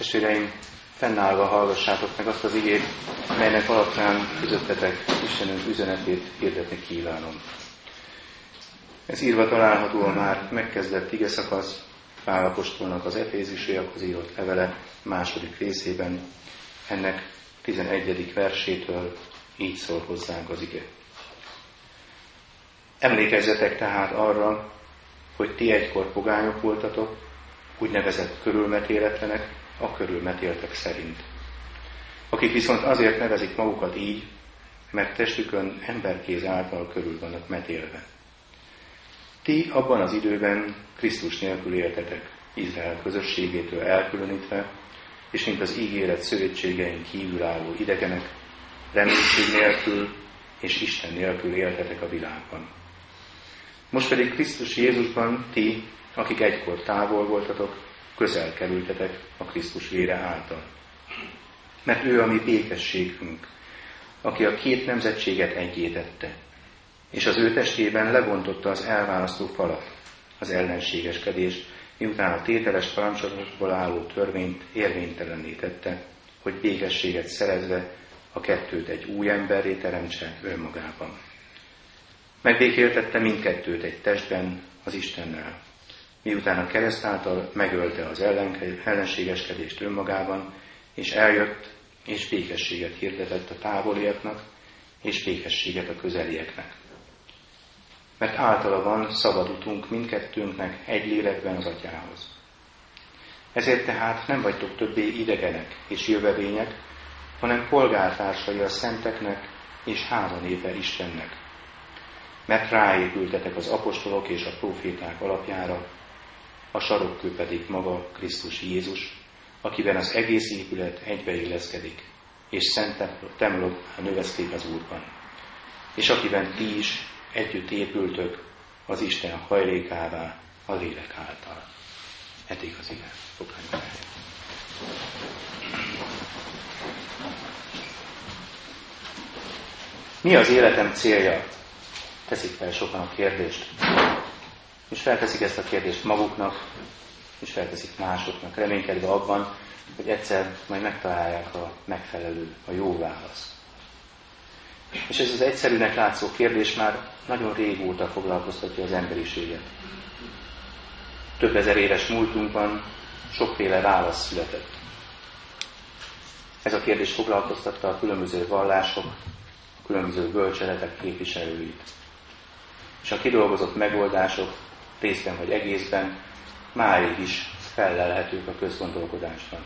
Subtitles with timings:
[0.00, 0.52] Testvéreim,
[0.94, 2.82] fennállva hallgassátok meg azt az igét,
[3.38, 7.40] melynek alapján közöttetek Istenünk üzenetét hirdetni kívánom.
[9.06, 11.84] Ez írva található a már megkezdett ige szakasz,
[12.24, 16.20] Pálapostolnak az Efézusiakhoz írott levele második részében,
[16.88, 17.30] ennek
[17.62, 18.34] 11.
[18.34, 19.16] versétől
[19.56, 20.82] így szól hozzánk az ige.
[22.98, 24.72] Emlékezzetek tehát arra,
[25.36, 27.16] hogy ti egykor pogányok voltatok,
[27.78, 31.16] úgynevezett körülmetéletlenek, a körülmetéltek szerint.
[32.28, 34.22] Akik viszont azért nevezik magukat így,
[34.90, 38.04] mert testükön emberkéz által körül vannak metélve.
[39.42, 44.70] Ti abban az időben Krisztus nélkül éltetek, Izrael közösségétől elkülönítve,
[45.30, 48.22] és mint az ígéret szövetségeink kívül álló idegenek,
[48.92, 50.08] reménység nélkül
[50.60, 52.68] és Isten nélkül éltetek a világban.
[53.90, 55.84] Most pedig Krisztus Jézusban ti,
[56.14, 57.76] akik egykor távol voltatok,
[58.20, 60.62] közel kerültetek a Krisztus vére által.
[61.82, 63.48] Mert ő a mi békességünk,
[64.20, 66.34] aki a két nemzetséget egyétette,
[67.10, 69.90] és az ő testében lebontotta az elválasztó falat,
[70.38, 71.54] az ellenségeskedés,
[71.98, 76.02] miután a tételes parancsolatokból álló törvényt érvénytelenné tette,
[76.42, 77.90] hogy békességet szerezve
[78.32, 81.18] a kettőt egy új emberré teremtse önmagában.
[82.42, 85.69] Megbékéltette mindkettőt egy testben az Istennel,
[86.22, 88.20] miután a kereszt által megölte az
[88.84, 90.54] ellenségeskedést önmagában,
[90.94, 91.70] és eljött,
[92.06, 94.42] és békességet hirdetett a távoliaknak,
[95.02, 96.72] és békességet a közelieknek.
[98.18, 102.38] Mert általa van szabad utunk mindkettőnknek egy lélekben az atyához.
[103.52, 106.74] Ezért tehát nem vagytok többé idegenek és jövevények,
[107.40, 109.48] hanem polgártársai a szenteknek
[109.84, 111.28] és háza népe Istennek.
[112.46, 115.86] Mert ráépültetek az apostolok és a proféták alapjára,
[116.70, 119.18] a sarokkő pedig maga Krisztus Jézus,
[119.60, 122.02] akiben az egész épület egybeilleszkedik,
[122.50, 123.02] és szent
[123.36, 125.04] temlok növeszték az Úrban,
[125.94, 128.44] és akiben ti is együtt épültök
[128.86, 131.64] az Isten hajlékává a lélek által.
[132.46, 133.10] Eddig az igen.
[133.36, 133.80] Foglaljunk el.
[140.20, 141.44] Mi az életem célja?
[142.28, 143.66] Teszik fel sokan a kérdést
[145.00, 146.64] és felteszik ezt a kérdést maguknak,
[147.38, 149.54] és felteszik másoknak, reménykedve abban,
[149.96, 153.46] hogy egyszer majd megtalálják a megfelelő, a jó választ.
[155.08, 159.62] És ez az egyszerűnek látszó kérdés már nagyon régóta foglalkoztatja az emberiséget.
[161.38, 162.82] Több ezer éves múltunkban
[163.32, 164.70] sokféle válasz született.
[166.62, 169.04] Ez a kérdés foglalkoztatta a különböző vallások,
[169.82, 171.82] a különböző bölcseletek képviselőit.
[173.02, 174.68] És a kidolgozott megoldások
[175.00, 176.18] részben vagy egészben,
[176.72, 179.60] máig is fellelhetők a közgondolkodásban.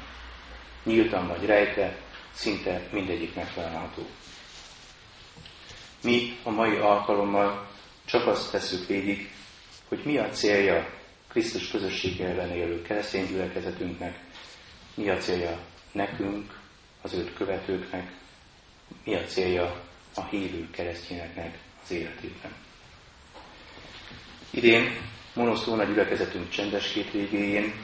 [0.84, 1.96] Nyíltan vagy rejtve,
[2.32, 4.06] szinte mindegyik megtalálható.
[6.02, 7.68] Mi a mai alkalommal
[8.04, 9.30] csak azt tesszük végig,
[9.88, 10.90] hogy mi a célja
[11.28, 14.18] Krisztus közösségében élő keresztény gyülekezetünknek,
[14.94, 15.58] mi a célja
[15.92, 16.58] nekünk,
[17.02, 18.12] az őt követőknek,
[19.04, 19.82] mi a célja
[20.14, 22.52] a hívő keresztényeknek az életében.
[24.50, 24.96] Idén
[25.34, 27.74] monosztóna gyülekezetünk csendes hétvégéjén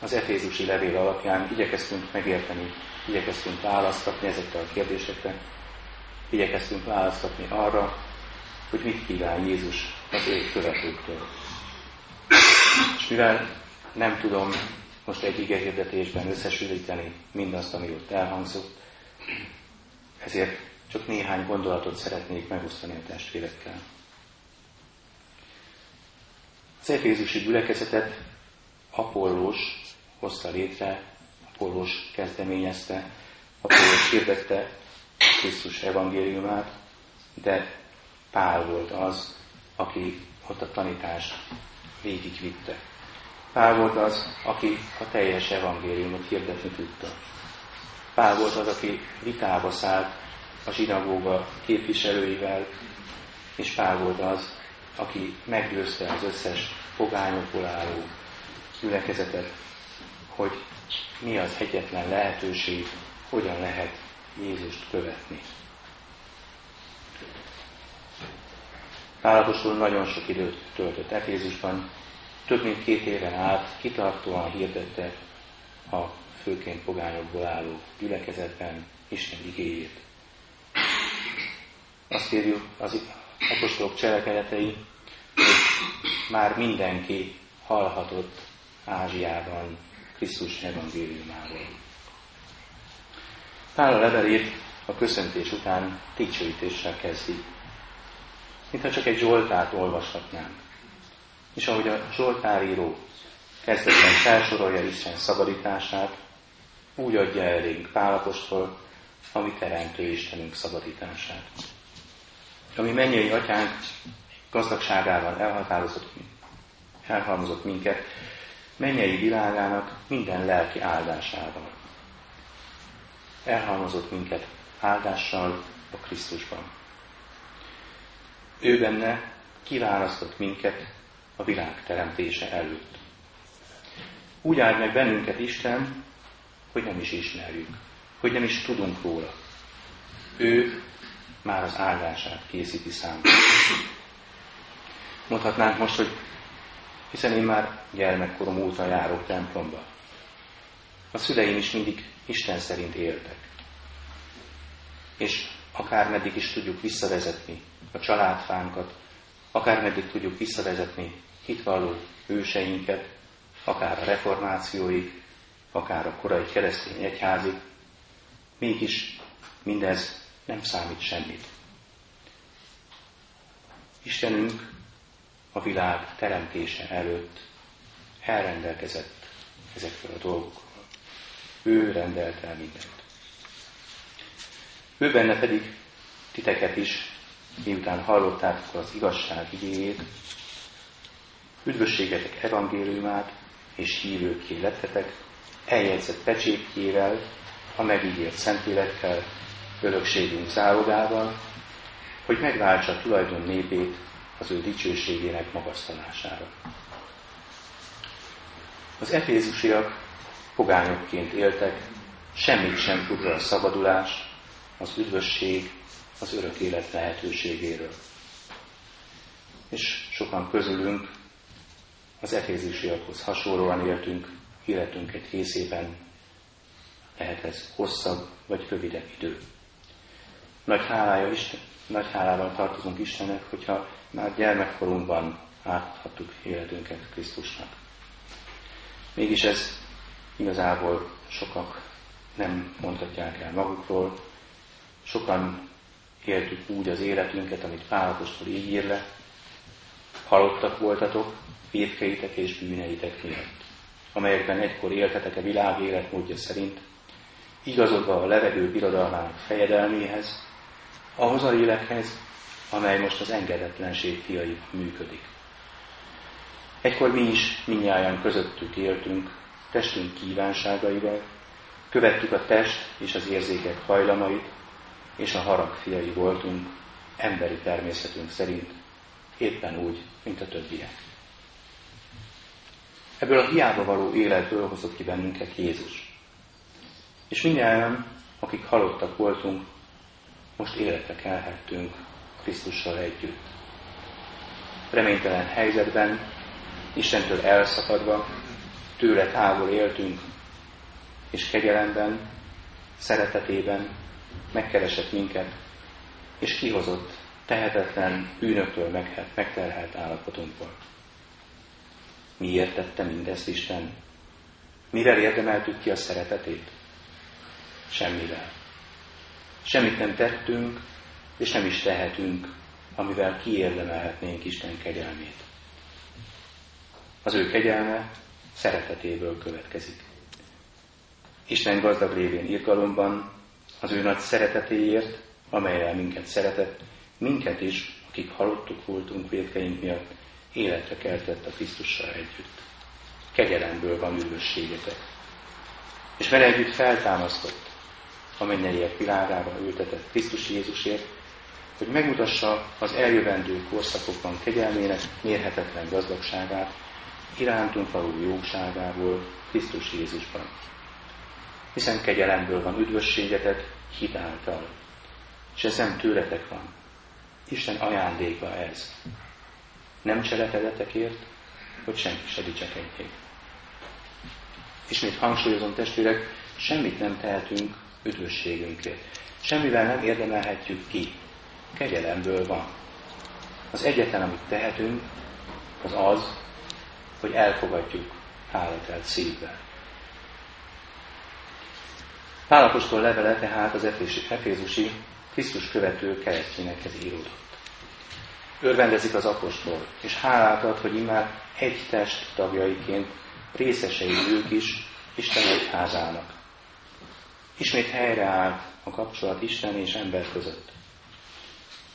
[0.00, 2.72] az Efézusi levél alapján igyekeztünk megérteni,
[3.08, 5.34] igyekeztünk választatni ezekre a kérdésekre,
[6.30, 7.96] igyekeztünk választatni arra,
[8.70, 11.26] hogy mit kíván Jézus az ő követőktől.
[12.98, 13.48] És mivel
[13.92, 14.50] nem tudom
[15.04, 18.76] most egy ige hirdetésben összesülíteni mindazt, ami ott elhangzott,
[20.24, 20.58] ezért
[20.88, 23.80] csak néhány gondolatot szeretnék megosztani a testvérekkel.
[26.86, 28.20] Az efézusi gyülekezetet
[28.90, 29.82] Apollós
[30.18, 31.02] hozta létre,
[31.52, 33.10] Apollós kezdeményezte,
[33.60, 34.70] Apollós hirdette
[35.40, 36.70] Krisztus evangéliumát,
[37.34, 37.80] de
[38.30, 39.36] Pál volt az,
[39.76, 41.34] aki ott a tanítást
[42.02, 42.78] végigvitte.
[43.52, 47.08] Pál volt az, aki a teljes evangéliumot hirdetni tudta.
[48.14, 50.14] Pál volt az, aki vitába szállt
[50.66, 52.66] a zsinagóga képviselőivel,
[53.56, 54.64] és Pál volt az,
[54.96, 58.02] aki meggyőzte az összes fogányokból álló
[58.80, 59.52] gyülekezetet,
[60.28, 60.52] hogy
[61.18, 62.86] mi az egyetlen lehetőség,
[63.28, 63.96] hogyan lehet
[64.42, 65.40] Jézust követni.
[69.20, 71.90] Pálapostól nagyon sok időt töltött Efézusban,
[72.46, 75.12] több mint két éven át kitartóan hirdette
[75.90, 76.02] a
[76.42, 80.00] főként pogányokból álló gyülekezetben Isten igéjét.
[82.08, 83.00] Azt írjuk az
[83.38, 84.76] apostolok cselekedetei,
[86.30, 87.34] már mindenki
[87.66, 88.40] hallhatott
[88.84, 89.78] Ázsiában
[90.16, 91.68] Krisztus evangéliumáról.
[93.74, 94.52] Pál a levelét
[94.86, 97.44] a köszöntés után dicsőítéssel kezdi,
[98.70, 100.64] mintha csak egy Zsoltát olvashatnánk.
[101.54, 102.96] És ahogy a Zsoltáríró
[103.64, 106.16] kezdetben felsorolja Isten szabadítását,
[106.94, 108.78] úgy adja elénk Pálapostól,
[109.32, 111.50] ami Teremtő Istenünk szabadítását.
[112.76, 113.70] Ami mennyei atyánk
[114.50, 116.12] gazdagságával elhatározott,
[117.06, 118.02] elhalmozott minket,
[118.76, 121.70] mennyei világának minden lelki áldásával.
[123.44, 124.46] Elhalmozott minket
[124.80, 125.62] áldással
[125.92, 126.62] a Krisztusban.
[128.60, 129.32] Ő benne
[129.62, 130.86] kiválasztott minket
[131.36, 132.98] a világ teremtése előtt.
[134.42, 136.04] Úgy áld meg bennünket Isten,
[136.72, 137.68] hogy nem is ismerjük,
[138.20, 139.32] hogy nem is tudunk róla.
[140.36, 140.82] Ő
[141.46, 143.30] már az áldását készíti számunkra.
[145.28, 146.10] Mondhatnánk most, hogy
[147.10, 149.82] hiszen én már gyermekkorom óta járok templomba.
[151.12, 153.36] A szüleim is mindig Isten szerint éltek.
[155.16, 158.94] És akármeddig is tudjuk visszavezetni a családfánkat,
[159.50, 161.94] akármeddig tudjuk visszavezetni hitvalló
[162.26, 163.08] őseinket,
[163.64, 165.22] akár a reformációig,
[165.72, 167.54] akár a korai keresztény egyházig,
[168.58, 169.20] mégis
[169.62, 171.44] mindez nem számít semmit.
[174.02, 174.72] Istenünk
[175.52, 177.40] a világ teremtése előtt
[178.20, 179.26] elrendelkezett
[179.76, 180.84] ezekről a dolgokról.
[181.62, 183.02] Ő rendelt el mindent.
[184.98, 185.74] Ő benne pedig
[186.32, 187.12] titeket is,
[187.64, 190.02] miután hallottátok az igazság igéjét,
[191.64, 193.32] üdvösségetek evangéliumát
[193.74, 195.12] és hívőké lettetek,
[195.66, 197.20] eljegyzett pecsétjével,
[197.76, 199.22] a megígért szentéletkel,
[199.80, 201.38] örökségünk zárodával,
[202.26, 203.96] hogy megváltsa tulajdon népét
[204.38, 206.46] az ő dicsőségének magasztalására.
[209.00, 210.04] Az efézusiak
[210.54, 211.82] pogányokként éltek,
[212.34, 214.10] semmit sem tudva a szabadulás,
[214.78, 215.70] az üdvösség,
[216.20, 217.92] az örök élet lehetőségéről.
[219.68, 221.10] És sokan közülünk
[222.20, 224.28] az efézusiakhoz hasonlóan éltünk
[224.64, 225.96] életünk egy részében,
[227.18, 229.38] lehet ez hosszabb vagy rövidebb idő.
[230.66, 237.68] Nagy, hálája Isten, nagy hálával tartozunk Istennek, hogyha már gyermekkorunkban átadhattuk életünket Krisztusnak.
[239.14, 239.78] Mégis ez
[240.36, 241.82] igazából sokak
[242.34, 244.14] nem mondhatják el magukról,
[245.02, 245.68] sokan
[246.24, 249.04] éltük úgy az életünket, amit Pálapostól így ír le,
[250.28, 251.34] halottak voltatok,
[251.70, 253.64] védkeitek és bűneitek miatt,
[254.12, 256.80] amelyekben egykor éltetek a világ életmódja szerint,
[257.62, 260.44] igazodva a levegő birodalmának fejedelméhez,
[261.16, 262.18] ahhoz a lélekhez,
[262.70, 265.22] amely most az engedetlenség fiai működik.
[266.80, 269.30] Egykor mi is minnyáján közöttük éltünk,
[269.70, 271.22] testünk kívánságaival,
[271.88, 274.44] követtük a test és az érzékek hajlamait,
[275.16, 276.66] és a harag fiai voltunk,
[277.16, 278.70] emberi természetünk szerint,
[279.38, 280.92] éppen úgy, mint a többiek.
[283.18, 286.18] Ebből a hiába való életből hozott ki bennünket Jézus.
[287.28, 287.98] És mindjárt,
[288.40, 289.62] akik halottak voltunk,
[290.56, 291.94] most életre kelhettünk
[292.42, 293.38] Krisztussal együtt.
[294.90, 296.20] Reménytelen helyzetben,
[296.94, 298.26] Istentől elszakadva,
[298.96, 300.20] tőle távol éltünk,
[301.30, 302.20] és kegyelemben,
[302.98, 303.88] szeretetében
[304.52, 305.52] megkeresett minket,
[306.38, 307.10] és kihozott
[307.46, 308.90] tehetetlen, bűnöktől
[309.34, 310.70] megterhelt állapotunkból.
[312.36, 313.90] Miért tette mindezt Isten?
[314.90, 316.70] Mivel érdemeltük ki a szeretetét?
[317.90, 318.52] Semmivel.
[319.66, 320.80] Semmit nem tettünk,
[321.36, 322.54] és nem is tehetünk,
[322.94, 325.34] amivel kiérdemelhetnénk Isten kegyelmét.
[327.22, 328.10] Az ő kegyelme
[328.54, 330.02] szeretetéből következik.
[331.46, 333.32] Isten gazdag lévén irgalomban,
[333.80, 335.18] az ő nagy szeretetéért,
[335.50, 336.80] amelyel minket szeretett,
[337.18, 340.10] minket is, akik halottuk voltunk védkeink miatt,
[340.52, 342.62] életre keltett a Krisztussal együtt.
[343.32, 344.96] Kegyelemből van üdvösségetek.
[346.16, 347.65] És vele együtt feltámasztott,
[348.38, 351.06] a mennyeiek világába ültetett Krisztus Jézusért,
[351.78, 356.72] hogy megmutassa az eljövendő korszakokban kegyelmének mérhetetlen gazdagságát,
[357.38, 360.48] irántunk való jóságából Krisztus Jézusban.
[361.74, 364.66] Hiszen kegyelemből van üdvösségetek hitáltal,
[365.56, 366.74] és ez nem tőletek van.
[367.48, 368.94] Isten ajándéka ez.
[370.02, 371.18] Nem cselekedetekért,
[371.84, 373.10] hogy senki se dicsekedjék.
[374.88, 376.18] Ismét hangsúlyozom testvérek,
[376.56, 377.74] semmit nem tehetünk
[378.06, 379.18] üdvösségünkért.
[379.40, 381.12] Semmivel nem érdemelhetjük ki.
[381.78, 382.66] Kegyelemből van.
[383.70, 385.02] Az egyetlen, amit tehetünk,
[385.84, 386.38] az az,
[387.20, 388.12] hogy elfogadjuk
[388.52, 389.58] hálatelt szívvel.
[392.48, 393.84] Pálapostól levele tehát az
[394.28, 394.90] Efézusi
[395.32, 397.44] Krisztus követő keresztényekhez íródott.
[398.60, 403.06] Örvendezik az apostol, és hálát ad, hogy immár egy test tagjaiként
[403.56, 406.34] részesei ők is Isten egyházának.
[407.58, 410.72] Ismét helyreállt a kapcsolat Isten és ember között.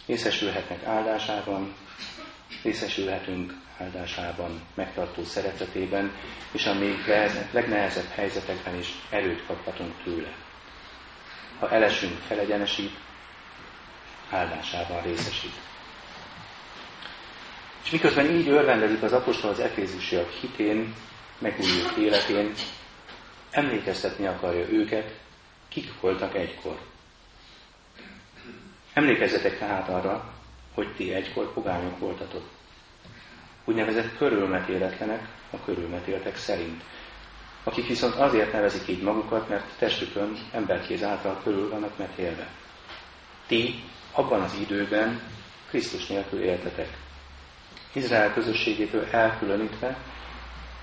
[0.05, 1.75] Részesülhetnek áldásában,
[2.63, 6.11] részesülhetünk áldásában, megtartó szeretetében,
[6.51, 6.97] és a még
[7.51, 10.33] legnehezebb helyzetekben is erőt kaphatunk tőle.
[11.59, 12.97] Ha elesünk, felegyenesít,
[14.29, 15.55] áldásában részesít.
[17.83, 20.93] És miközben így örvendezik az apostol az efézusiak hitén,
[21.37, 22.53] megújult életén,
[23.51, 25.20] emlékeztetni akarja őket,
[25.71, 26.79] kik voltak egykor.
[28.93, 30.33] Emlékezzetek tehát arra,
[30.73, 32.43] hogy ti egykor pogányok voltatok.
[33.65, 36.83] Úgynevezett körülmetéletlenek a körülmetéltek szerint.
[37.63, 42.47] Akik viszont azért nevezik így magukat, mert testükön emberkéz által körül vannak metélve.
[43.47, 45.21] Ti abban az időben
[45.69, 46.97] Krisztus nélkül éltetek.
[47.93, 49.97] Izrael közösségétől elkülönítve,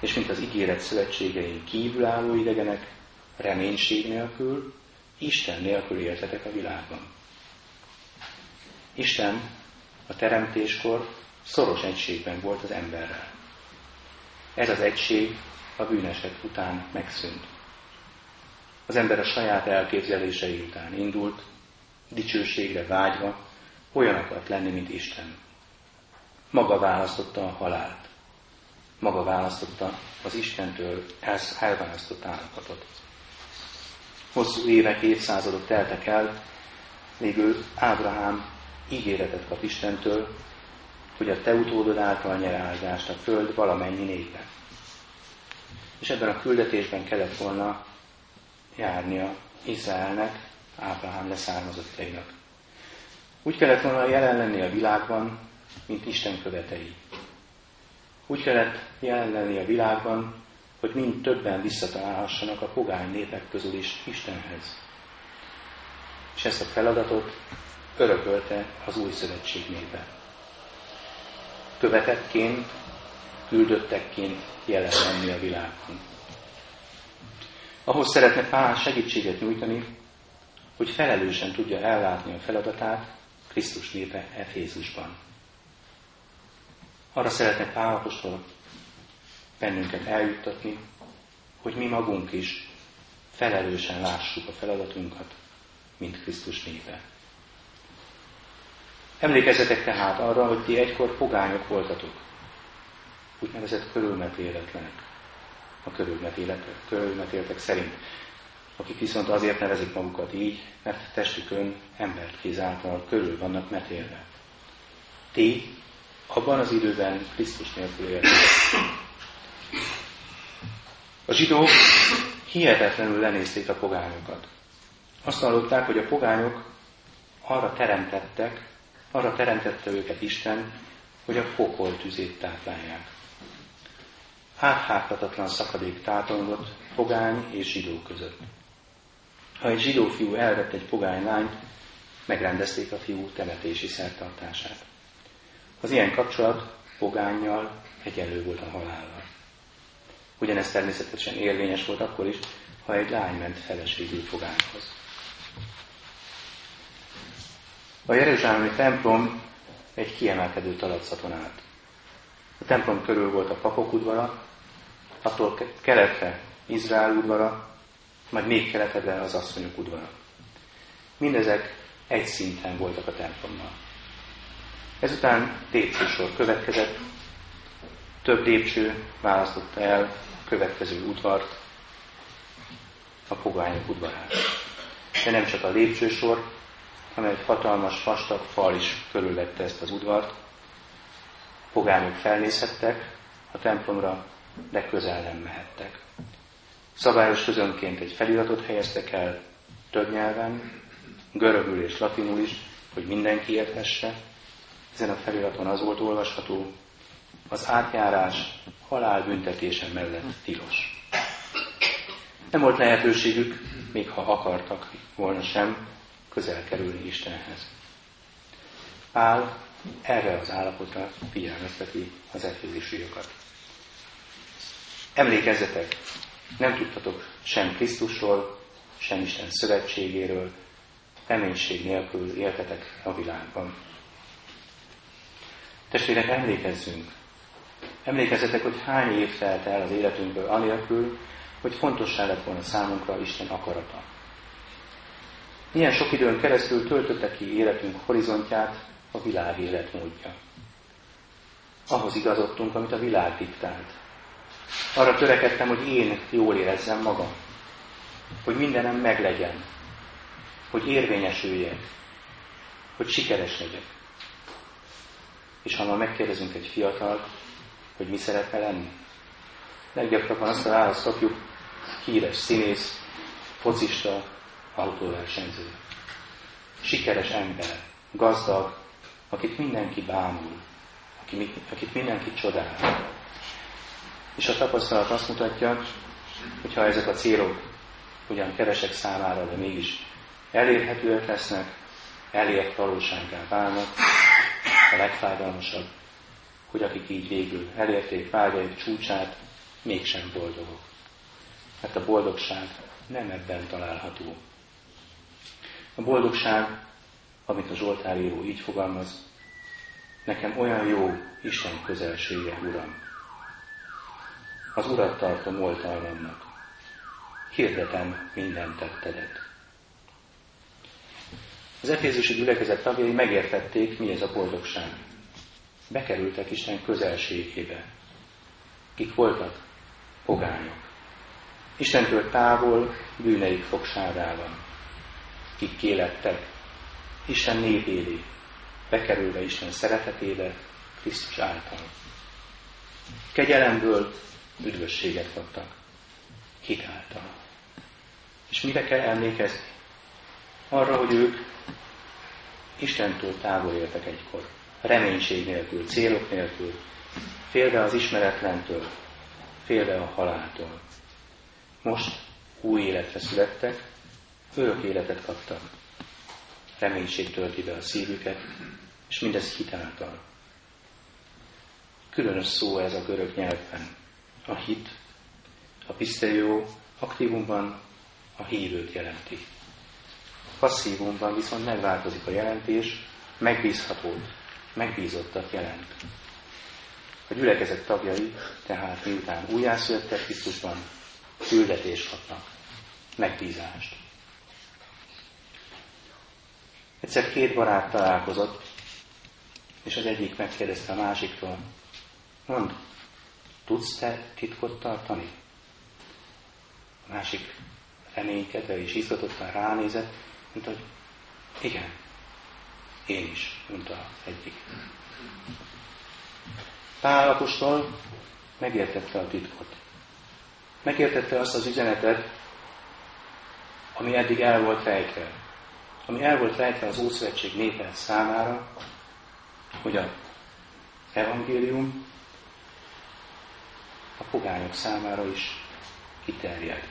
[0.00, 2.98] és mint az ígéret szövetségein kívülálló idegenek,
[3.38, 4.75] reménység nélkül,
[5.18, 7.00] Isten nélkül éltetek a világban.
[8.95, 9.50] Isten
[10.07, 11.09] a teremtéskor
[11.45, 13.33] szoros egységben volt az emberrel.
[14.54, 15.37] Ez az egység
[15.76, 17.47] a bűneset után megszűnt.
[18.87, 21.42] Az ember a saját elképzelései után indult,
[22.09, 23.38] dicsőségre vágyva,
[23.92, 25.37] olyan akart lenni, mint Isten.
[26.50, 28.09] Maga választotta a halált.
[28.99, 31.04] Maga választotta az Istentől
[31.61, 32.85] elválasztott állapotot.
[34.38, 36.42] Hosszú évek, évszázadok teltek el,
[37.18, 38.45] végül Ábrahám
[38.90, 40.28] ígéretet kap Istentől,
[41.16, 42.78] hogy a te utódod által nyer
[43.09, 44.38] a föld valamennyi népe.
[45.99, 47.85] És ebben a küldetésben kellett volna
[48.76, 52.33] járnia Izraelnek, Ábrahám leszármazottainak.
[53.42, 55.38] Úgy kellett volna jelen lenni a világban,
[55.87, 56.95] mint Isten követei.
[58.26, 60.47] Úgy kellett jelen lenni a világban,
[60.80, 64.78] hogy mind többen visszatalálhassanak a pogány népek közül is Istenhez.
[66.37, 67.37] És ezt a feladatot
[67.97, 70.06] örökölte az új szövetség népe.
[71.78, 72.66] Követetként,
[73.49, 76.00] küldöttekként jelen lenni a világban.
[77.85, 79.97] Ahhoz szeretne Pál segítséget nyújtani,
[80.76, 83.16] hogy felelősen tudja ellátni a feladatát
[83.49, 85.16] Krisztus népe Efézusban.
[87.12, 88.44] Arra szeretne Pál apostol
[89.59, 90.79] bennünket eljuttatni,
[91.62, 92.69] hogy mi magunk is
[93.31, 95.35] felelősen lássuk a feladatunkat,
[95.97, 97.00] mint Krisztus népe.
[99.19, 102.12] Emlékezzetek tehát arra, hogy ti egykor pogányok voltatok,
[103.38, 105.07] úgynevezett körülmetéletlenek,
[105.85, 105.91] a
[106.88, 107.95] körülmetéltek szerint
[108.81, 114.25] akik viszont azért nevezik magukat így, mert testükön embert kéz által körül vannak metélve.
[115.33, 115.75] Ti
[116.27, 118.31] abban az időben Krisztus nélkül éltek.
[121.25, 121.69] A zsidók
[122.51, 124.47] hihetetlenül lenézték a pogányokat.
[125.25, 126.65] Azt hallották, hogy a pogányok
[127.41, 128.67] arra teremtettek,
[129.11, 130.73] arra teremtette őket Isten,
[131.25, 133.11] hogy a pokol tüzét táplálják.
[134.59, 138.39] Áthághatatlan szakadék tátongott pogány és zsidó között.
[139.61, 141.53] Ha egy zsidó fiú elvett egy pogány lányt,
[142.25, 144.85] megrendezték a fiú temetési szertartását.
[145.81, 149.18] Az ilyen kapcsolat pogányjal egyenlő volt a halállal.
[150.38, 152.37] Ugyanez természetesen érvényes volt akkor is,
[152.87, 154.92] ha egy lány ment feleségül fogányhoz.
[158.07, 159.42] A Jeruzsálemi templom
[159.95, 161.62] egy kiemelkedő talatszaton állt.
[162.61, 164.42] A templom körül volt a papok udvara,
[165.23, 167.68] attól keletre Izrael udvara,
[168.30, 170.11] majd még keletebbre az asszonyok udvara.
[171.16, 171.75] Mindezek
[172.09, 173.73] egy szinten voltak a templommal.
[175.00, 176.99] Ezután lépcsősor következett,
[178.28, 180.02] több lépcső választotta el
[180.44, 181.58] a következő udvart,
[183.28, 184.32] a pogányok udvarát.
[185.25, 186.44] De nem csak a lépcsősor,
[187.14, 190.30] hanem egy hatalmas vastag fal is körülvette ezt az udvart.
[190.30, 193.16] A pogányok felnézhettek
[193.52, 194.26] a templomra,
[194.70, 196.00] de közel nem mehettek.
[196.94, 199.40] Szabályos közönként egy feliratot helyeztek el
[199.90, 200.82] több nyelven,
[201.32, 202.52] görögül és latinul is,
[202.94, 204.14] hogy mindenki érthesse.
[204.94, 206.73] Ezen a feliraton az volt olvasható,
[207.49, 211.07] az átjárás halálbüntetése mellett tilos.
[212.50, 213.61] Nem volt lehetőségük,
[213.93, 215.88] még ha akartak volna sem,
[216.28, 217.71] közel kerülni Istenhez.
[219.12, 219.57] Pál
[220.02, 223.28] erre az állapotra figyelmezteti az efézisiakat.
[225.14, 225.97] Emlékezzetek,
[226.59, 228.59] nem tudtatok sem Krisztusról,
[228.99, 230.50] sem Isten szövetségéről,
[231.26, 233.75] reménység nélkül éltetek a világban.
[235.88, 237.12] Testvérek, emlékezzünk!
[238.09, 241.19] Emlékezzetek, hogy hány év telt el az életünkből anélkül,
[241.61, 244.03] hogy fontossá lett volna számunkra Isten akarata.
[245.73, 250.35] Milyen sok időn keresztül töltötte ki életünk horizontját a világ életmódja.
[251.88, 253.93] Ahhoz igazodtunk, amit a világ diktált.
[254.97, 257.33] Arra törekedtem, hogy én jól érezzem magam.
[258.45, 259.65] Hogy mindenem meglegyen.
[260.71, 261.79] Hogy érvényesüljek.
[262.97, 263.85] Hogy sikeres legyek.
[265.62, 267.29] És ha ma megkérdezünk egy fiatalt,
[267.99, 268.90] hogy mi szeretne lenni,
[269.93, 271.37] leggyakrabban azt a választ kapjuk,
[272.05, 273.05] híres színész,
[273.61, 274.25] focista,
[274.75, 275.71] autóversenyző.
[276.81, 277.81] Sikeres ember,
[278.12, 278.76] gazdag,
[279.28, 280.61] akit mindenki bámul,
[281.73, 282.76] akit mindenki csodál.
[284.35, 285.83] És a tapasztalat azt mutatja,
[286.61, 287.61] hogy ha ezek a célok
[288.28, 290.07] ugyan keresek számára, de mégis
[290.52, 291.67] elérhetőek lesznek,
[292.31, 293.87] elért valósággá válnak,
[294.93, 295.87] a legfájdalmasabb,
[296.71, 299.37] hogy akik így végül elérték vágyaik csúcsát,
[299.83, 300.81] mégsem boldogok.
[301.83, 302.69] Mert a boldogság
[303.07, 304.37] nem ebben található.
[305.95, 306.85] A boldogság,
[307.45, 309.27] amit a Zsoltáríró így fogalmaz,
[310.25, 312.95] nekem olyan jó Isten közelsége, Uram.
[314.75, 316.47] Az Urat tartom oltalmamnak.
[317.55, 319.47] Hirdetem minden tettedet.
[321.83, 325.08] Az efézusi gyülekezet tagjai megértették, mi ez a boldogság.
[325.88, 327.85] Bekerültek Isten közelségébe.
[328.95, 329.66] Kik voltak?
[330.25, 330.87] Pogányok.
[331.76, 334.59] Istentől távol, bűneik fogságában.
[335.57, 336.47] Kik kélettek?
[337.26, 338.23] Isten népévé,
[338.90, 340.54] bekerülve Isten szeretetébe,
[341.00, 341.78] Krisztus által.
[343.33, 344.12] Kegyelemből
[344.64, 345.75] üdvösséget kaptak.
[346.61, 347.35] Hit által.
[348.50, 349.66] És mire kell emlékezni?
[350.68, 351.37] Arra, hogy ők
[352.78, 354.49] Istentől távol éltek egykor.
[354.80, 356.75] Reménység nélkül, célok nélkül,
[357.50, 358.86] félve az ismeretlentől,
[359.64, 360.80] félve a haláltól.
[361.82, 362.19] Most
[362.60, 363.82] új életre születtek,
[364.56, 365.60] örök életet kaptak.
[366.78, 368.38] Reménység tölti be a szívüket,
[369.08, 370.19] és mindez hitáltal.
[372.10, 373.97] Különös szó ez a görög nyelvben.
[374.47, 374.88] A hit,
[375.86, 376.67] a piszterió
[376.99, 377.80] aktívumban
[378.36, 379.38] a hívőt jelenti.
[380.58, 383.06] Passzívumban viszont megváltozik a jelentés,
[383.38, 384.26] megbízhatót,
[384.73, 385.95] megbízottat jelent.
[387.31, 388.35] A gyülekezet tagjai
[388.67, 390.76] tehát miután újjászülettek Krisztusban,
[391.49, 392.50] küldetést kapnak,
[393.17, 393.97] megbízást.
[397.00, 398.63] Egyszer két barát találkozott,
[399.83, 401.59] és az egyik megkérdezte a másiktól,
[402.47, 402.73] mond,
[403.65, 405.31] tudsz te titkot tartani?
[407.09, 407.54] A másik
[408.15, 410.13] reménykedve és izgatottan ránézett,
[410.52, 410.85] mondta, hogy
[411.71, 411.93] igen,
[413.08, 414.54] én is, mondta egyik.
[417.00, 417.99] Pál apostol
[418.58, 419.76] megértette a titkot.
[420.82, 422.28] Megértette azt az üzenetet,
[423.94, 425.30] ami eddig el volt rejtve.
[426.06, 428.68] Ami el volt rejtve az Ószövetség népe számára,
[429.82, 430.12] hogy a
[431.12, 432.06] evangélium
[434.18, 435.64] a pogányok számára is
[436.25, 436.88] kiterjed.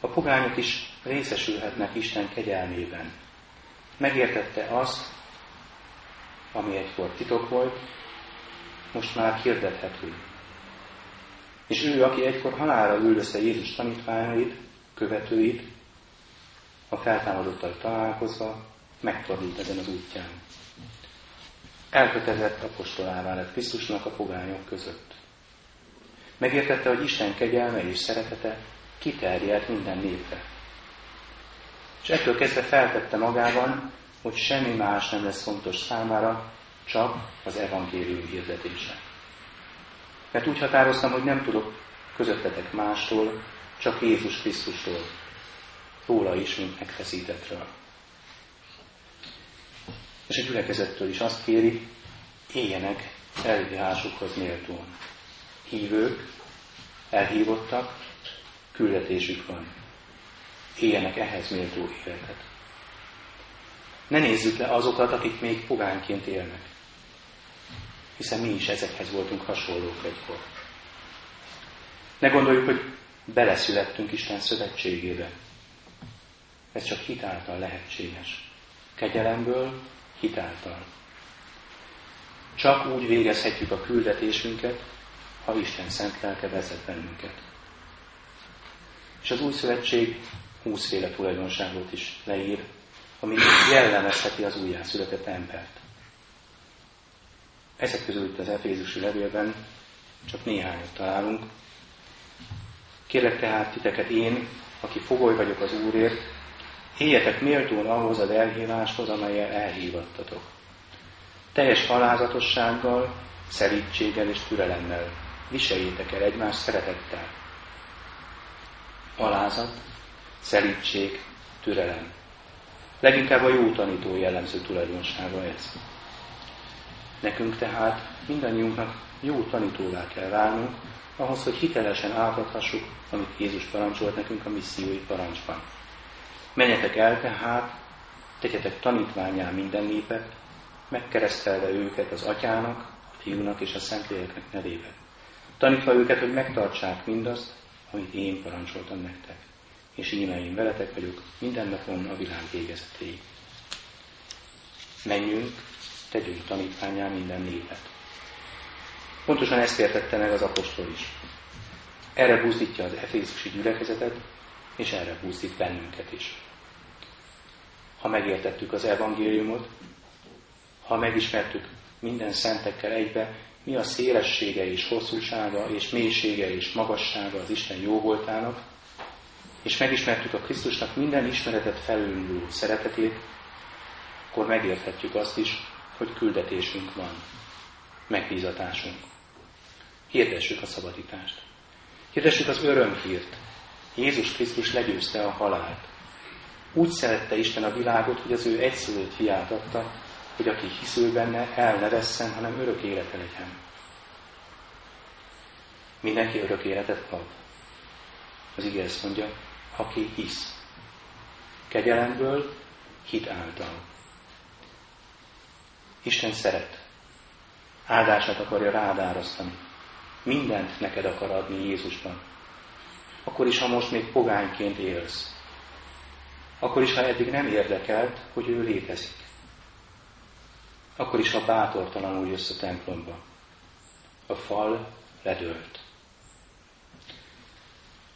[0.00, 3.12] A pogányok is részesülhetnek Isten kegyelmében.
[3.96, 5.12] Megértette azt,
[6.54, 7.78] ami egykor titok volt,
[8.92, 10.14] most már hirdethető.
[11.66, 14.54] És ő, aki egykor halára üldözte Jézus tanítványait,
[14.94, 15.62] követőit,
[16.88, 18.64] a feltámadottal találkozva,
[19.00, 20.28] megfordult ezen az útján.
[21.90, 25.14] Elkötelezett apostolává lett Krisztusnak a pogányok között.
[26.38, 28.58] Megértette, hogy Isten kegyelme és szeretete
[28.98, 30.42] kiterjedt minden népre.
[32.02, 33.92] És ettől kezdve feltette magában,
[34.24, 36.52] hogy semmi más nem lesz fontos számára,
[36.84, 39.00] csak az evangélium hirdetése.
[40.30, 41.72] Mert úgy határoztam, hogy nem tudok
[42.16, 43.42] közöttetek mástól,
[43.78, 45.00] csak Jézus Krisztustól,
[46.06, 47.66] róla is, mint megfeszítettről.
[50.26, 51.88] És a gyülekezettől is azt kéri,
[52.54, 54.96] éljenek elhívásukhoz méltóan.
[55.68, 56.28] Hívők,
[57.10, 57.92] elhívottak,
[58.72, 59.66] küldetésük van.
[60.80, 62.53] Éljenek ehhez méltó életet.
[64.08, 66.62] Ne nézzük le azokat, akik még pogánként élnek.
[68.16, 70.38] Hiszen mi is ezekhez voltunk hasonlók egykor.
[72.18, 72.80] Ne gondoljuk, hogy
[73.24, 75.30] beleszülettünk Isten szövetségébe.
[76.72, 78.50] Ez csak hitáltal lehetséges.
[78.94, 79.80] Kegyelemből,
[80.20, 80.84] hitáltal.
[82.54, 84.82] Csak úgy végezhetjük a küldetésünket,
[85.44, 87.42] ha Isten szent lelke vezet bennünket.
[89.22, 90.20] És az új szövetség
[90.62, 92.64] húszféle tulajdonságot is leír,
[93.24, 93.36] ami
[93.70, 95.78] jellemezheti az újjászületett embert.
[97.76, 99.54] Ezek közül itt az Efézusi levélben
[100.30, 101.42] csak néhányat találunk.
[103.06, 104.48] Kérlek tehát titeket én,
[104.80, 106.20] aki fogoly vagyok az Úrért,
[106.98, 110.42] éljetek méltón ahhoz az elhíváshoz, amelyel elhívattatok.
[111.52, 113.14] Teljes alázatossággal,
[113.48, 115.10] szerítséggel és türelemmel
[115.50, 117.28] viseljétek el egymást szeretettel.
[119.16, 119.72] Alázat,
[120.40, 121.20] szerítség,
[121.62, 122.12] türelem.
[123.00, 125.72] Leginkább a jó tanító jellemző tulajdonsága ez.
[127.20, 130.70] Nekünk tehát mindannyiunknak jó tanítóvá kell válnunk,
[131.16, 135.62] ahhoz, hogy hitelesen átadhassuk, amit Jézus parancsolt nekünk a missziói parancsban.
[136.54, 137.74] Menjetek el tehát,
[138.40, 140.32] tegyetek tanítványá minden népet,
[140.88, 142.78] megkeresztelve őket az atyának,
[143.12, 144.88] a fiúnak és a szentléleknek nevébe.
[145.58, 147.52] Tanítva őket, hogy megtartsák mindazt,
[147.90, 149.36] amit én parancsoltam nektek.
[149.94, 153.20] És íme én veletek vagyok minden napon a világ végezetéig.
[155.04, 155.52] Menjünk,
[156.10, 157.90] tegyünk tanítványá minden népet.
[159.24, 161.12] Pontosan ezt értette meg az apostol is.
[162.14, 164.14] Erre buzdítja az efészusi gyülekezetet,
[164.76, 166.34] és erre buzdít bennünket is.
[168.00, 169.68] Ha megértettük az evangéliumot,
[170.86, 177.50] ha megismertük minden szentekkel egybe, mi a szélessége és hosszúsága és mélysége és magassága az
[177.50, 178.62] Isten jó voltának,
[179.64, 183.14] és megismertük a Krisztusnak minden ismeretet felülmúló szeretetét,
[184.30, 187.10] akkor megérthetjük azt is, hogy küldetésünk van,
[188.06, 188.96] megbízatásunk.
[190.08, 191.42] Hirdessük a szabadítást.
[192.12, 193.36] Hirdessük az örömhírt.
[193.94, 195.84] Jézus Krisztus legyőzte a halált.
[196.72, 199.92] Úgy szerette Isten a világot, hogy az ő egyszülött fiát adta,
[200.36, 203.56] hogy aki hiszül benne, el ne vesszen, hanem örök élete legyen.
[206.00, 207.24] Mindenki örök életet kap.
[208.56, 209.28] Az ige ezt mondja,
[209.76, 210.62] aki hisz.
[211.68, 212.54] Kegyelemből,
[213.04, 213.82] hit által.
[216.02, 216.82] Isten szeret.
[217.86, 219.58] Áldását akarja rád árasztani.
[220.22, 222.20] Mindent neked akar adni Jézusban.
[223.24, 225.34] Akkor is, ha most még pogányként élsz.
[226.58, 229.16] Akkor is, ha eddig nem érdekelt, hogy ő létezik.
[230.96, 233.18] Akkor is, ha bátortalanul jössz a templomba.
[234.26, 234.88] A fal
[235.22, 235.83] ledőlt.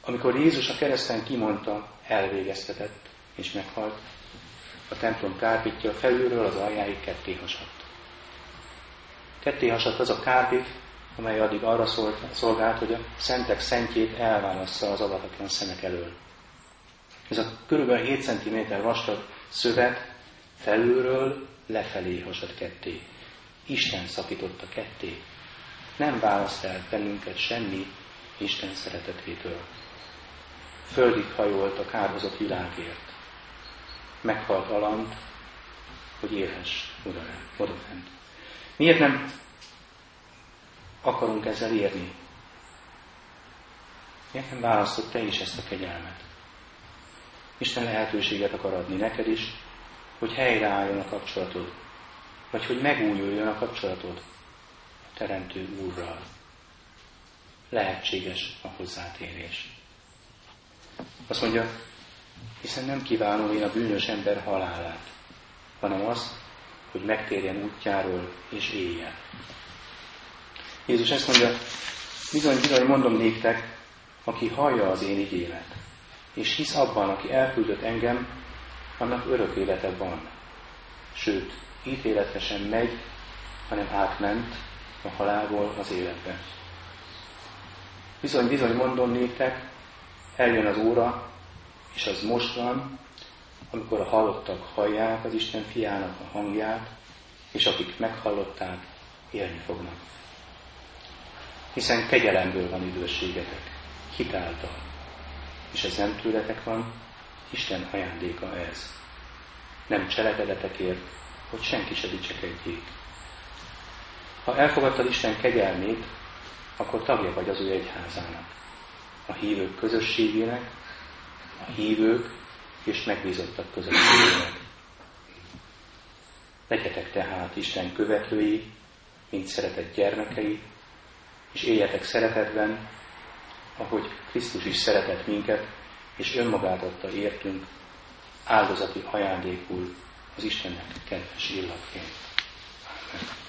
[0.08, 3.98] Amikor Jézus a kereszten kimondta, elvégeztetett és meghalt,
[4.88, 7.84] a templom kárpitja felülről az aljáig ketté hasadt.
[9.38, 10.66] Ketté hasadt az a kárpit,
[11.16, 11.86] amely addig arra
[12.32, 16.12] szolgált, hogy a szentek szentjét elválassza az avatatlan szemek elől.
[17.28, 17.96] Ez a kb.
[17.96, 20.12] 7 cm vastag szövet
[20.56, 23.02] felülről lefelé hasadt ketté.
[23.66, 25.22] Isten szakította ketté.
[25.96, 27.86] Nem választ el bennünket semmi
[28.38, 29.60] Isten szeretetétől.
[30.92, 33.12] Földig hajolt a kárhozott világért.
[34.20, 35.14] Meghalt alant,
[36.20, 36.84] hogy élhess
[37.58, 38.08] odafent.
[38.76, 39.32] Miért nem
[41.02, 42.12] akarunk ezzel érni?
[44.32, 46.24] Miért nem választott te is ezt a kegyelmet?
[47.58, 49.54] Isten lehetőséget akar adni neked is,
[50.18, 51.72] hogy helyreálljon a kapcsolatod,
[52.50, 54.22] vagy hogy megújuljon a kapcsolatod
[55.04, 56.20] a Teremtő Úrral.
[57.68, 59.77] Lehetséges a hozzátérés.
[61.26, 61.70] Azt mondja,
[62.60, 65.06] hiszen nem kívánom én a bűnös ember halálát,
[65.80, 66.36] hanem az,
[66.90, 69.12] hogy megtérjen útjáról és éljen.
[70.86, 71.58] Jézus ezt mondja,
[72.32, 73.76] bizony, bizony mondom néktek,
[74.24, 75.74] aki hallja az én igémet,
[76.34, 78.26] és hisz abban, aki elküldött engem,
[78.98, 80.28] annak örök élete van.
[81.14, 82.98] Sőt, ítéletre sem megy,
[83.68, 84.54] hanem átment
[85.02, 86.38] a halálból az életbe.
[88.20, 89.67] Bizony, bizony mondom néktek,
[90.38, 91.30] eljön az óra,
[91.94, 92.98] és az most van,
[93.70, 96.88] amikor a halottak hallják az Isten fiának a hangját,
[97.52, 98.78] és akik meghallották,
[99.30, 99.94] élni fognak.
[101.72, 103.60] Hiszen kegyelemből van időségetek,
[104.16, 104.76] hitáltal,
[105.72, 106.92] és ez nem tőletek van,
[107.50, 108.92] Isten ajándéka ez.
[109.86, 111.06] Nem cselekedetekért,
[111.50, 112.82] hogy senki se dicsekedjék.
[114.44, 116.04] Ha elfogadtad Isten kegyelmét,
[116.76, 118.56] akkor tagja vagy az ő egyházának,
[119.28, 120.70] a hívők közösségének,
[121.66, 122.30] a hívők
[122.84, 124.60] és megbízottak közösségének.
[126.68, 128.72] Legyetek tehát Isten követői,
[129.30, 130.62] mint szeretett gyermekei,
[131.52, 132.88] és éljetek szeretetben,
[133.76, 135.66] ahogy Krisztus is szeretett minket,
[136.16, 137.66] és önmagát adta értünk,
[138.44, 139.94] áldozati ajándékul
[140.36, 142.12] az Istennek kedves illatként.
[143.12, 143.47] Amen.